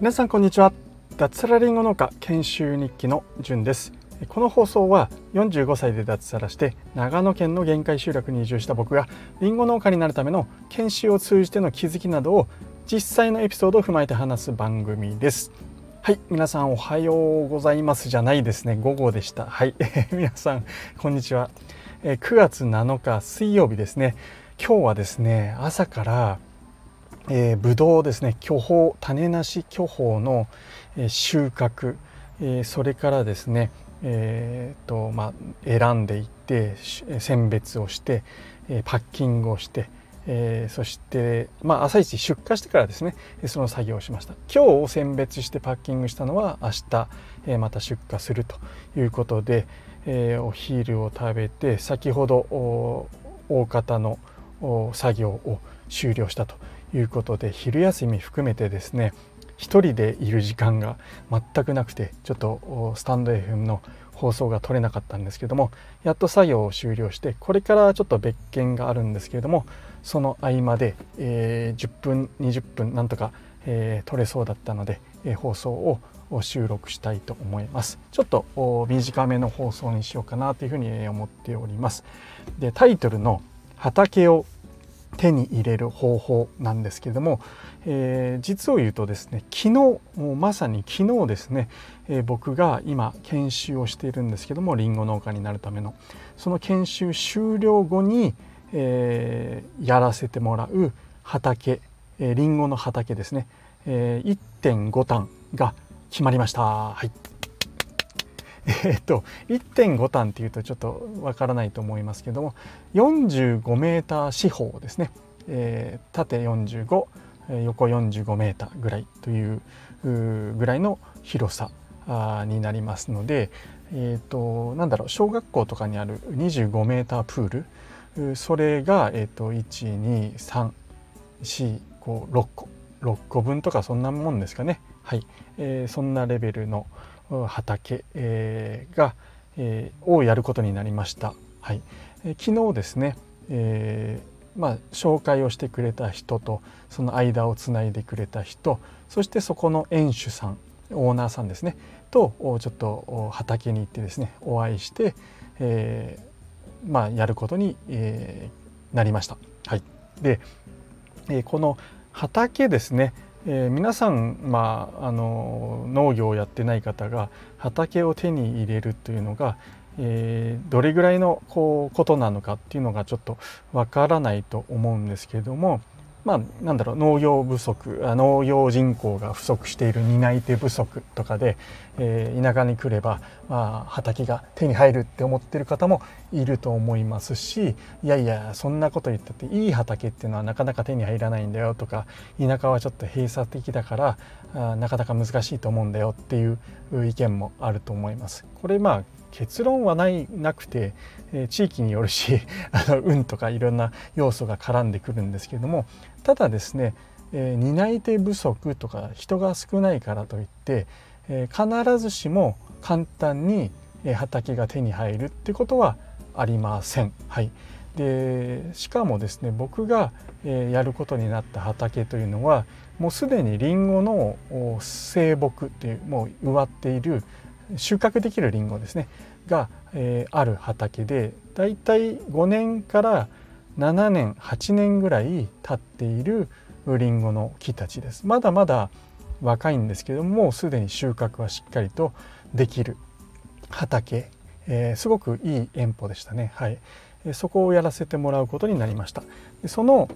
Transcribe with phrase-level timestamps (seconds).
[0.00, 0.72] 皆さんこんにちは。
[1.16, 3.92] 脱サラリンゴ農家研修日記のじゅんです。
[4.28, 9.08] この放送は45歳で脱サラして長野県の限界集落に移住した僕が
[9.40, 12.48] リンゴ農家になるための研修を通じての気づきなどを
[12.90, 15.52] 実際のエピソードを踏まえて話す番組です。
[16.00, 18.08] はい皆さんおはようございます。
[18.08, 18.76] じゃないですね。
[18.76, 19.46] 午後でした。
[19.46, 19.74] はい。
[20.10, 20.64] 皆さん
[20.98, 21.50] こんにちは。
[22.02, 24.16] 9月7日水曜日ですね。
[24.64, 26.38] 今日はですね朝から
[27.28, 30.48] えー、ブドウですね巨峰種なし巨峰の、
[30.96, 31.96] えー、収穫、
[32.40, 33.70] えー、それからですね、
[34.02, 35.32] えーとまあ、
[35.64, 36.74] 選んでいって
[37.20, 38.24] 選別をして、
[38.68, 39.88] えー、パッキングをして、
[40.26, 43.14] えー、そして、まあ、朝一出荷してからですね
[43.46, 44.34] その作業をしました。
[44.52, 47.08] 今日選別してパッキングしたのは明日、
[47.46, 48.56] えー、また出荷すると
[48.96, 49.66] いうことで、
[50.06, 52.46] えー、お昼を食べて先ほど
[53.48, 54.18] 大方の
[54.92, 56.56] 作業を終了したと
[56.94, 59.12] いうことで昼休み含めてですね
[59.56, 60.96] 一人でいる時間が
[61.30, 63.80] 全くなくてちょっとスタンド FM の
[64.12, 65.70] 放送が取れなかったんですけども
[66.04, 69.66] やっと作業を終了してこれからちょっと別件があるんですけれども
[70.02, 73.32] その合間で、えー、10分20分なんとか、
[73.66, 76.00] えー、取れそうだったので、えー、放送を
[76.40, 77.98] 収録したいと思います。
[78.10, 82.04] ちょっと短めの放送にしようかなというふうに思っております。
[82.58, 83.42] でタイトルの
[83.82, 84.46] 「畑を
[85.16, 87.40] 手に入れる方法なんですけれども、
[87.84, 90.00] えー、実を言うとですね昨日
[90.36, 91.68] まさに昨日ですね、
[92.08, 95.94] えー、僕が今研修をしているんですけどもりんご農家になるための。
[96.36, 98.34] その研修終了後に、
[98.72, 100.92] えー、やらせてもらう
[101.24, 101.80] 畑
[102.18, 103.48] りんごの畑ですね、
[103.84, 105.74] え、1.5単が
[106.10, 106.62] 決まりました。
[106.62, 107.31] はい。
[108.84, 112.54] えっと1.5単っていうとちょっとわからないと思いますけども
[112.94, 115.10] 45メーター四方ですね、
[115.48, 117.06] えー、縦45
[117.64, 119.60] 横45メーターぐらいという
[120.04, 121.70] ぐらいの広さ
[122.46, 123.50] になりますので、
[123.92, 127.64] えーと、なんだろう小学校とかにある25メータープー
[128.30, 130.72] ルそれが、えーと、12345
[132.04, 132.68] 6個
[133.02, 134.80] 6個分とかそんなもんですかね。
[135.02, 135.26] はい、
[135.58, 136.86] えー、そんなレベルの
[137.46, 139.14] 畑、えー、が、
[139.56, 141.34] えー、をやることになりました。
[141.60, 141.80] はい、
[142.24, 143.16] えー、昨日ですね、
[143.50, 146.60] えー、まあ、紹介をしてくれた人と
[146.90, 148.78] その間をつないでくれた人
[149.08, 150.58] そしてそこの園主さん
[150.90, 151.76] オーナーさんですね
[152.10, 155.14] とちょっと畑に行ってですねお会いして、
[155.58, 158.50] えー、まあ、やることに、え、
[158.92, 159.38] なりました。
[159.66, 159.82] はい、
[160.20, 160.38] で、
[161.28, 161.78] えー、この
[162.12, 163.14] 畑ですね
[163.44, 169.56] えー、皆さん、まあ、あの農業をやってない方が畑を手に入れるというのが、
[169.98, 173.38] えー、どれぐらいのこうことなのかっていうのがちょっと
[173.72, 175.80] わからないと思うんですけれども、
[176.24, 181.56] まあ、なんだろう農業不足農業人口が不足している担い手不足とかで、
[181.98, 186.00] えー、田舎に来れば、まあ、畑が手に入るって思ってる方も
[186.32, 187.74] いると思いますし
[188.04, 192.06] いやいやそんなこと言ったっていい畑っていうのはなかなか手に入らないんだよとか
[192.38, 194.18] 田舎はちょっと閉鎖的だから
[194.54, 196.58] あなかなか難しいと思うんだよっていう
[197.06, 198.44] 意見もあると思います。
[198.60, 200.92] これまあ結論はないなくて、
[201.32, 202.40] えー、地域によるし
[202.70, 205.86] あの運とかいろんな要素が絡んでくるんですけれども
[206.22, 206.94] ただですね、
[207.32, 210.86] えー、担い手不足とか人が少ないからといって、
[211.28, 213.70] えー、必ずしも簡単に
[214.14, 215.96] 畑が手に入るってことは
[216.34, 217.12] ありません。
[217.28, 217.50] はい、
[217.96, 220.12] でしかもですね僕が、
[220.44, 222.64] えやることになった畑というのは
[222.98, 224.36] もうすでにりんごの
[224.80, 227.22] 生木っていうもう植わっている
[227.76, 229.06] 収穫できるりんごですね
[229.46, 233.28] が、えー、ある畑でだいたい5年から
[233.78, 236.48] 7年8年ぐらい経っている
[236.86, 238.26] りんごの木たちです。
[238.26, 238.90] まだまだ
[239.40, 242.12] 若いんですけどもうすでに収穫はしっかりと
[242.54, 242.96] できる
[243.70, 244.30] 畑、
[244.66, 246.52] えー、すごくいい園舗でしたね。
[246.54, 246.78] はい。
[247.32, 249.22] そこをやらせてもらうことになりました。
[249.66, 250.10] その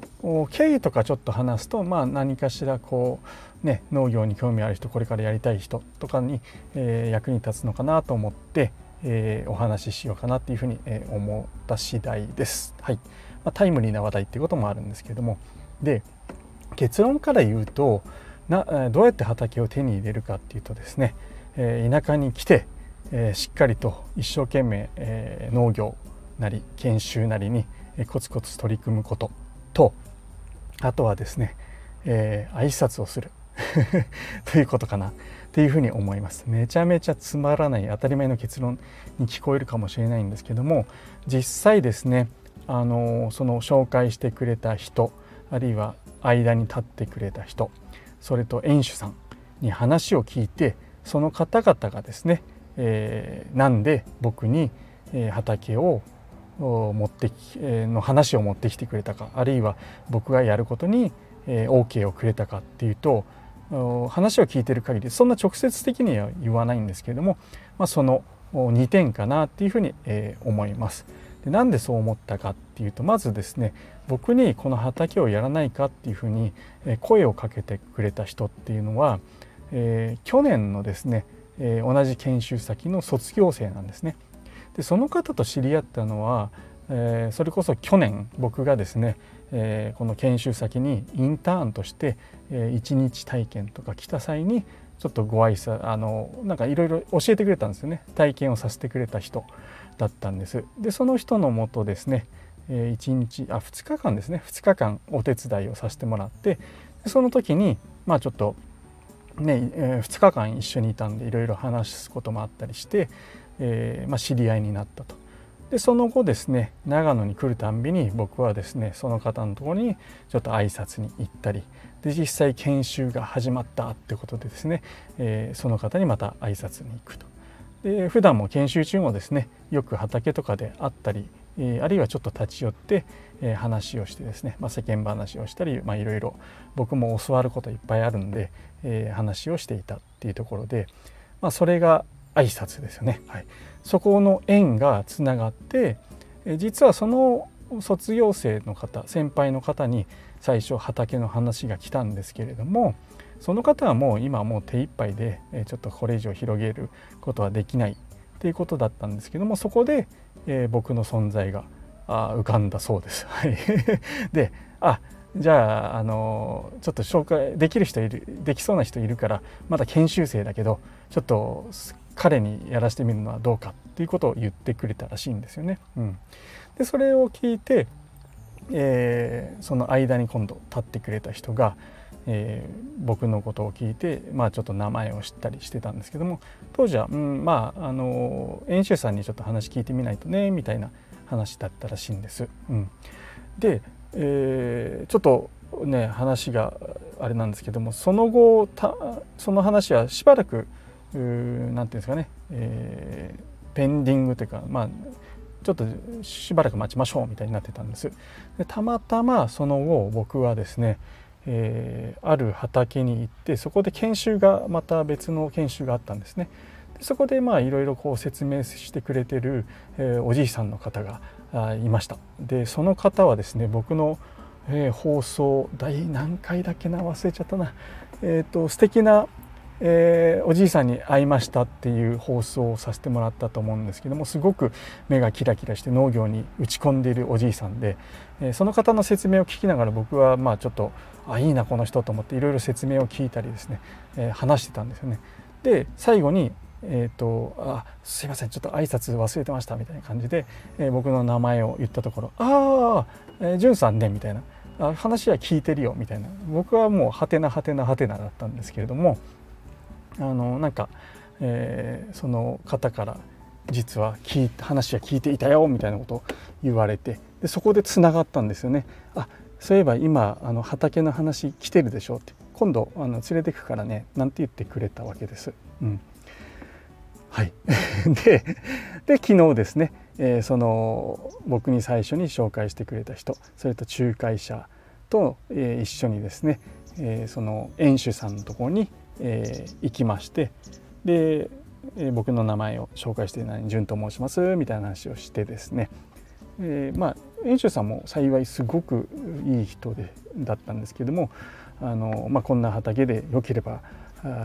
[0.50, 3.20] 経緯とかちょっと話すとまあ何かしらこ
[3.62, 6.40] うね農業に興味ある人これからやりたい人とかに、
[6.74, 8.72] えー、役に立つのかなと思って、
[9.04, 10.78] えー、お話ししようかなっていうふうに、
[11.10, 12.74] 思った次第です。
[12.80, 12.98] はい。
[13.46, 15.38] まあ、タイムリーな話題っていうこともあるんですけれども。
[15.80, 16.02] で
[16.74, 18.02] 結論から言うと
[18.48, 21.14] などうやって畑を手に入れるかっていうとですね、
[21.56, 22.66] え田舎に来て、
[23.12, 25.96] えしっかりと一生懸命、え農業
[26.38, 27.64] なり研修なりに
[28.08, 29.30] コツコツ取り組むこと。
[29.72, 29.94] と
[30.80, 31.56] あとはですね、
[32.04, 33.30] えー、挨拶をする。
[34.44, 35.08] ということかな。
[35.08, 35.12] っ
[35.52, 36.44] ていうふうに思います。
[36.46, 38.78] めちゃめちゃつまらない当たり前の結論
[39.18, 40.84] に聞こえるかもしれないんですけども
[41.26, 42.28] 実際ですね
[42.66, 45.12] あのその紹介してくれた人
[45.50, 47.70] あるいは間に立ってくれた人
[48.20, 49.14] それと園主さん
[49.60, 52.42] に話を聞いてその方々がですね、
[52.76, 54.70] えー、なんで僕に
[55.30, 56.02] 畑を
[56.58, 59.76] 持ってきの話を持ってきてくれたかあるいは
[60.10, 61.12] 僕がやることに
[61.46, 63.24] OK をくれたかっていうと
[64.08, 67.36] 話を聞いてる限りそんな直接的には言わないんですけれども、
[67.78, 69.94] まあ、その2点かなっていうふうに
[70.44, 71.06] 思います。
[71.46, 73.72] でなんでそう思ったかっていうとまずですね
[74.08, 76.52] 僕にこの畑をやらないかっていうふうに
[77.00, 79.20] 声をかけてくれた人っていうのは、
[79.70, 81.24] えー、去年のですね、
[81.60, 84.16] えー、同じ研修先の卒業生なんですね。
[84.76, 86.50] でその方と知り合ったのは、
[86.90, 89.16] えー、それこそ去年僕がですね、
[89.52, 92.16] え、この研修先にインターンとして、
[92.50, 94.64] え、1日体験とか来た際に
[94.98, 99.44] ちょっとご挨拶あのなんかいろいろ教えてくれたんですよね体験をさせてくれた人
[99.98, 100.64] だったんです。
[100.78, 102.26] でその人のもとですね、
[102.68, 106.58] 1日あ2日間ですね2日間お手伝いをさせてもらって
[107.06, 108.56] その時にまあちょっと
[109.38, 113.08] ね、え、2日間一緒にいたんでいろいろ話すこともあったりして
[113.58, 115.14] えー、まあ、知り合いになったと。
[115.70, 119.96] でその後ですね長野に来るたんびに僕はですねその方のところに
[120.28, 121.64] ちょっと挨拶に行ったり
[122.02, 124.84] で実際研修が始まったってことでですね、
[125.18, 127.26] えー、その方にまた挨拶に行くと。
[127.86, 133.04] で普段も研修中もですねよく畑とかで会ったり、え、あるいはちょっと立ち寄って、
[133.40, 136.34] え、話をしてですね、まあ、世間話をしたり、いろいろ
[136.74, 138.50] 僕も教わることいっぱいあるんで、
[138.82, 140.88] え話をしていたっていうところで、
[141.40, 142.04] まあ、それが
[142.34, 143.46] 挨拶ですよね、はい、
[143.82, 145.96] そこの縁がつながって
[146.58, 147.48] 実はその
[147.80, 150.06] 卒業生の方先輩の方に
[150.40, 152.94] 最初畑の話が来たんですけれども
[153.40, 156.88] その方はもう今もう手一杯でちょっとこれ以上広げる
[157.20, 157.96] ことはできないっ
[158.38, 160.08] ていうことだったんですけどもそこで、
[160.46, 161.64] え、僕の存在が
[162.06, 163.26] あ浮かんだそうです。
[163.28, 163.56] はい、
[164.32, 165.00] であ
[165.36, 170.80] じゃああのちょっと紹介できる人いるできそうな人いるからまだ研修生だけど
[171.10, 171.66] ちょっと
[172.14, 175.78] 彼にやらせてみるのはどうかっていうことを言ってくれたらしいんですよね。
[175.96, 176.18] うん、
[176.78, 177.86] でそれを聞いて、
[178.72, 181.76] えー、その間に今度立ってくれた人が、
[182.26, 186.40] えー、僕のことを聞いて、まあ、ちょっと名前を知ったりしてたんですけども
[186.72, 190.90] 当時は、うん、まああの演習さんにちょっと話聞いてみないとねみたいな
[191.26, 192.48] 話だったらしいんです。
[192.68, 192.90] うん、
[193.58, 193.80] で、
[194.14, 195.50] えー、ちょっと
[195.84, 196.74] ね話が
[197.20, 198.68] あれなんですけどもその後
[199.38, 200.66] その話はしばらく
[201.12, 203.42] 何て言うんですかね、えー、
[203.74, 204.88] ペンディングというかまあ
[205.64, 205.84] ちょっと
[206.22, 208.10] しばらく待ちましょうみたいになってたんです
[208.58, 210.98] でたまたまその後僕はですね、
[211.46, 216.48] えー、ある畑に行ってそこで研修がまた別の研修があったんですね。
[216.98, 219.64] でそこでまあいろいろこう説明してくれてる、
[219.98, 221.20] えー、おじいさんの方が
[221.52, 222.18] あいました。
[222.40, 224.18] でその方はですね僕の、
[224.68, 227.72] えー、放送第何回だっけな忘れちゃったな。
[228.22, 229.26] えっ、ー、と素敵な
[229.80, 234.72] えー、おじいさんに会いましたっていう放送をさせてもらったと思うんですけどもすごく
[235.08, 237.98] 目がキラキラして農業に打ち込んでいるおじいさんで、
[238.40, 240.92] えー、その方の説明を聞きながら僕はまあちょっと
[241.28, 243.80] あいいなこの人と思っていろいろ説明を聞いたりですね、
[244.16, 245.18] えー、話してたんですよね。
[245.62, 246.52] で最後に
[246.82, 250.44] えーと、あすいませんちょっと挨拶忘れてましたみたいな感じで、
[250.78, 253.06] えー、僕の名前を言ったところ「ああ、
[253.40, 254.42] えー、じゅんさんね」みたいな
[254.78, 259.18] あ話は聞いてるよみたいな僕はもうはてなはてなはてなだったんですけれども
[260.18, 260.88] あのなんか、
[261.40, 263.16] えー、その方から
[263.70, 266.22] 実は聞い話は聞いていたよみたいなことを
[266.62, 268.84] 言われてでそこでつながったんですよね。
[269.14, 269.28] あ
[269.66, 272.32] そういえば今あの畑の話来てるでしょって。
[272.54, 275.52] 今度あの連れてくからねなんて言ってくれたわけです。
[275.82, 276.00] うん、
[277.28, 277.52] はい。
[278.24, 278.44] で
[279.06, 284.68] で昨日ですね、えー、その僕に最初に紹介してくれた人それと仲介者
[285.10, 286.60] と、えー、一緒にですね、
[286.98, 288.88] えー、その園主さんのところに
[289.20, 290.50] えー、行きまして
[291.04, 291.50] で、
[291.96, 295.88] えー、僕の名前を紹介して何潤と申しますみたいな話をしてですね、
[296.60, 299.08] えー、まあ園主さんも幸いすごく
[299.44, 301.30] いい人でだったんですけども
[301.80, 303.82] あの、まあ、こんな畑でよければ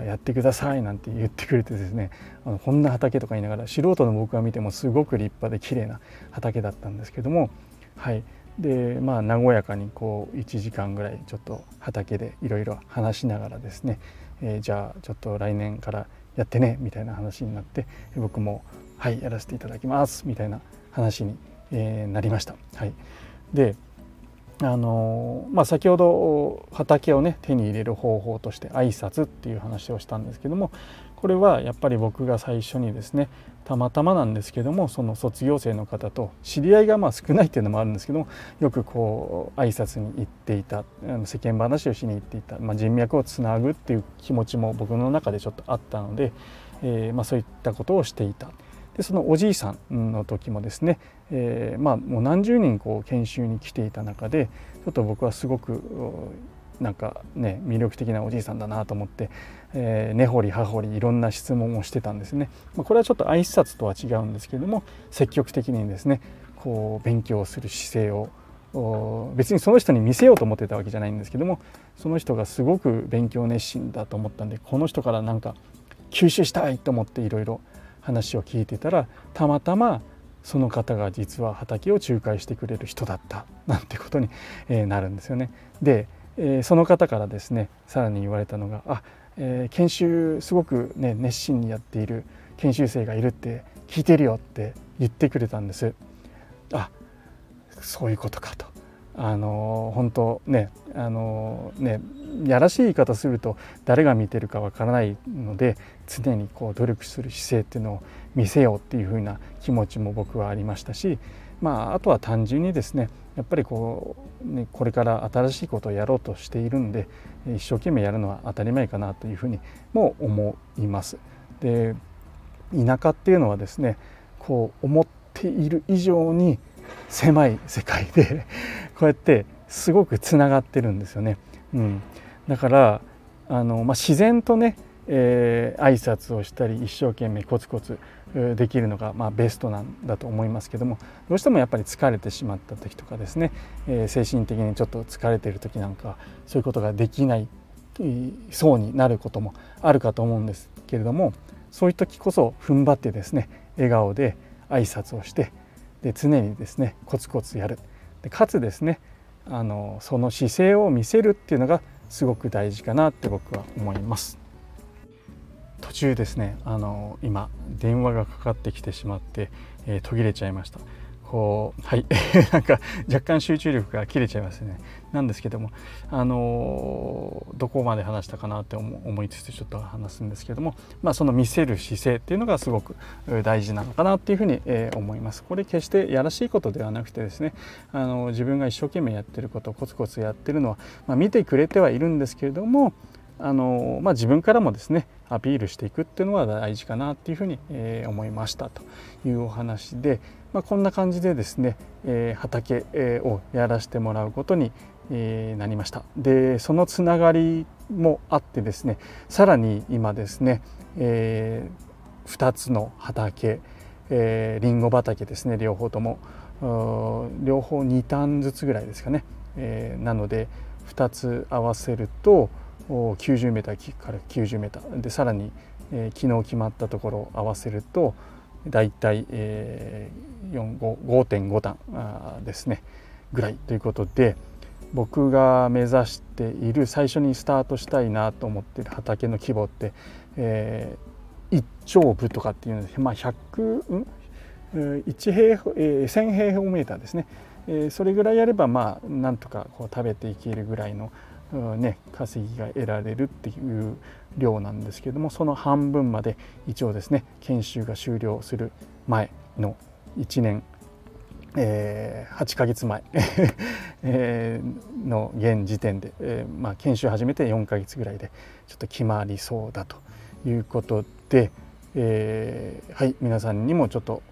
[0.06, 2.12] やってくださいなんて言ってくれてですね
[2.46, 6.00] あのこんな畑とか言いながら素人の僕が見てもすごく立派で綺麗な
[6.32, 7.50] 畑だったんですけども
[7.96, 8.24] はい
[8.60, 14.00] でまあ和やかにこう1時間ぐらいちょっと畑でいろいろ話しながらですね
[14.42, 18.64] えー、じゃあちょっと来年からやってねみたいな話になって僕も
[18.98, 21.36] 「はいやらせていただきます」みたいな話に、
[21.72, 22.56] えー、なりました。
[22.76, 22.94] はい、
[23.54, 23.76] で
[24.64, 30.72] あのまあ、先ほど畑をね手に入れる方法として挨拶っていう話をしたんですけども
[31.16, 33.28] これはやっぱり僕が最初にですね
[33.64, 38.28] たまたまなんですけどもその卒業生の方と知り合いがまあ少ないっていうのもあるんですけども
[38.60, 40.84] よくこう挨拶に行っていた
[41.26, 46.32] 世間話をしに行っていた、まあ、人脈をつなぐっていう気持ちも僕の中でちょっとあったので、
[46.84, 48.52] えー、まあ、そういったことをしていた。
[48.98, 51.00] でそのおじいさんの時もですね、
[51.32, 54.48] えー、まあもう何十人こう研修に来ていた中で
[54.86, 55.82] ちょっと僕はすごく
[56.80, 59.30] なんかね魅力的なおじいさんだなと思って
[59.74, 62.50] えー、根掘り葉掘りいろんな質問をしてたんですね。
[62.76, 66.22] まあ、これはちょっと挨拶とは違うんですけれども積極的にですね
[66.58, 68.30] こう勉強する姿勢を
[69.36, 71.60] 別にその人に見せようと思ってたわけじゃないんですけども
[71.98, 75.56] その人がすごく勉強熱心だと思ったんでこの人からなんか
[76.10, 77.62] 吸収したいと思っていろいろ
[78.02, 80.02] 話を聞いてたらたまたま
[80.44, 84.30] その方が実は畑を仲介してくれる人だったなんてことに
[84.88, 85.52] なるんですよね。
[85.82, 86.08] で
[86.64, 89.04] その方からですねさらに言われたのが「あ
[89.38, 92.24] え、研修すごくね熱心にやっている
[92.58, 95.94] 研修生がいるって聞いてるよって言ってくれたんです
[96.74, 96.90] あ
[97.82, 98.66] そういうことかと
[99.16, 102.00] あの本当ねあのね
[102.46, 105.78] やらしい言い方すると誰が見てるかわからないので
[106.08, 108.04] 常にこう努力する姿勢っていうのを
[108.36, 111.20] 見せようっていうふうな気持ちも僕はありましたし
[111.62, 117.08] まああとは単純にですねやっぱりこう、ね、これから新しいことをやろうとしているんで
[117.56, 119.60] 一生懸命やるのは当たり前かなというふうに
[119.94, 121.18] も思います。
[121.60, 121.96] で
[122.74, 123.98] 田舎っていうのはですね
[124.40, 126.60] こう思っている以上に
[127.10, 128.46] 狭い世界で
[128.96, 131.38] こうやってすごくつながってるんですよね。
[131.74, 132.02] うん、
[132.48, 133.02] だから
[133.50, 134.76] あの、まあ、自然とね
[135.08, 137.98] えー、挨拶をしたり一生懸命コツコツ
[138.56, 143.52] できるのが、まあ、ベストなんだと思いますけどもどうしてもやっぱり疲れてしまった時とかですね、
[143.88, 146.18] えー、精神的にちょっと疲れてる時なんか
[146.48, 147.48] そういうことができない
[148.52, 151.34] そうになることもあるかと思うんですけれども
[151.72, 154.38] そういう時こそ踏ん張ってですね笑顔で
[154.70, 155.52] 挨拶をして
[156.02, 157.78] で常にですねコツコツやる
[158.22, 159.00] でかつですね
[159.46, 164.38] あのその姿勢を見せるっていうのがすごく大事かなって僕は思います。
[165.82, 169.50] 途中ですねあの今電話がかかってきてしまって、
[169.88, 170.80] えー、途切れちゃいました
[171.32, 172.06] こうはい。
[172.52, 174.78] なんか若干集中力が切れちゃいますね。
[175.14, 175.72] なんですけども
[176.10, 182.98] あのどこまで話したかなって思いつつちょっと話すんですけどもまあその見せる姿勢っていうのがすごく
[183.44, 185.42] 大事なのかなっていうふうに、えー、思います。
[185.44, 187.54] これ決してやらしいことではなくてですね
[187.94, 192.92] あの自分が一生懸命やってることコツコツやってるのは、まあ、見てくれてはいるんですけれども
[193.40, 198.84] あの、まあ、自分からもですねアピールしていくっていうのが大事かなっていうふうに、えー、思いましたと
[199.26, 200.20] いうお話で、
[200.54, 202.86] まあ、こんな感じでですね、えー、畑、
[203.24, 204.72] をやらせてもらうことに、
[205.10, 206.04] えー、なりました。
[206.18, 208.98] でそのつながりもあってですね
[209.30, 210.62] さらに今ですね、
[210.98, 213.60] えー、2つの畑
[214.12, 216.20] えー、リンゴ畑ですね両方とも
[217.42, 219.24] 両方2ターンずつぐらいですかね、
[219.58, 220.48] えー、なので
[220.90, 222.50] 2つ合わせると
[222.90, 223.64] 90m
[223.98, 225.52] から 90m でさらに、
[225.94, 228.14] えー、昨日決まったところを合わせると
[228.68, 232.84] だいたい、えー、5.5ターンですね
[233.34, 234.36] ぐらいということで
[234.94, 239.94] 僕が目指している最初にスタートしたいなと思ってる畑の規模って、
[240.36, 244.08] えー、一丁部とかっていうので、まあ、100ん
[244.74, 247.26] ？1平方、えー、1000平方メーターですね、
[247.68, 251.12] えー、それぐらいやればまあなんとかこう食べていけるぐらいの
[251.52, 253.98] ね、稼ぎが得られるっていう
[254.38, 258.72] 量なんですけれどもその半分まで一応ですね研修が終了する
[259.08, 259.76] 前の
[260.18, 260.64] 1年、
[261.58, 263.04] えー、8ヶ月前
[264.04, 264.62] え
[265.06, 268.32] の現時点で、えー、まあ、研修始めて4ヶ月ぐらいで
[268.68, 269.98] ちょっと決まりそうだと
[270.46, 271.52] いうことで、
[271.96, 274.24] えー、はい皆さんにもちょっと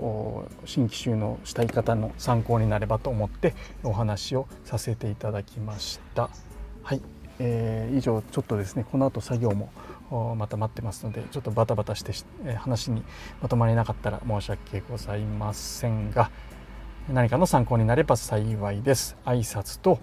[0.65, 6.48] 新規収納したい方の参考になればと思ってお話をさせていただきました。
[6.89, 7.01] はい、
[7.37, 9.69] えー、以上ちょっとですねこの後作業も
[10.35, 12.13] また待ってますのでちょっとバタバタして
[12.55, 13.03] 話に
[13.43, 16.31] まとまりなかったら申し訳ございませんが
[17.07, 19.99] 何かの参考になれば幸いです挨拶と、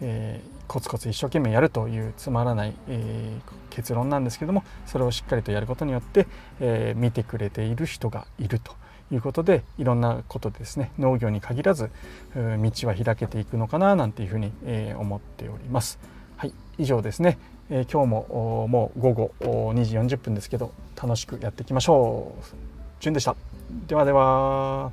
[0.00, 6.26] えー、コツコツ一生懸命やるというつまらない、えー、結論なんですけどもそれをしっかりとやることによって、
[6.58, 8.72] えー、見てくれている人がいると
[9.12, 11.90] いうことでいろんなことですね農業に限らず
[12.34, 15.98] 道は開けていくのかななんていうふうに、え思っております。
[16.40, 17.36] はい以上ですね、
[17.68, 22.44] えー、今日ももう午後2時40分ですけど楽しくやっていきましょう。
[22.98, 23.36] じゅんでした。
[23.86, 24.90] ではでは。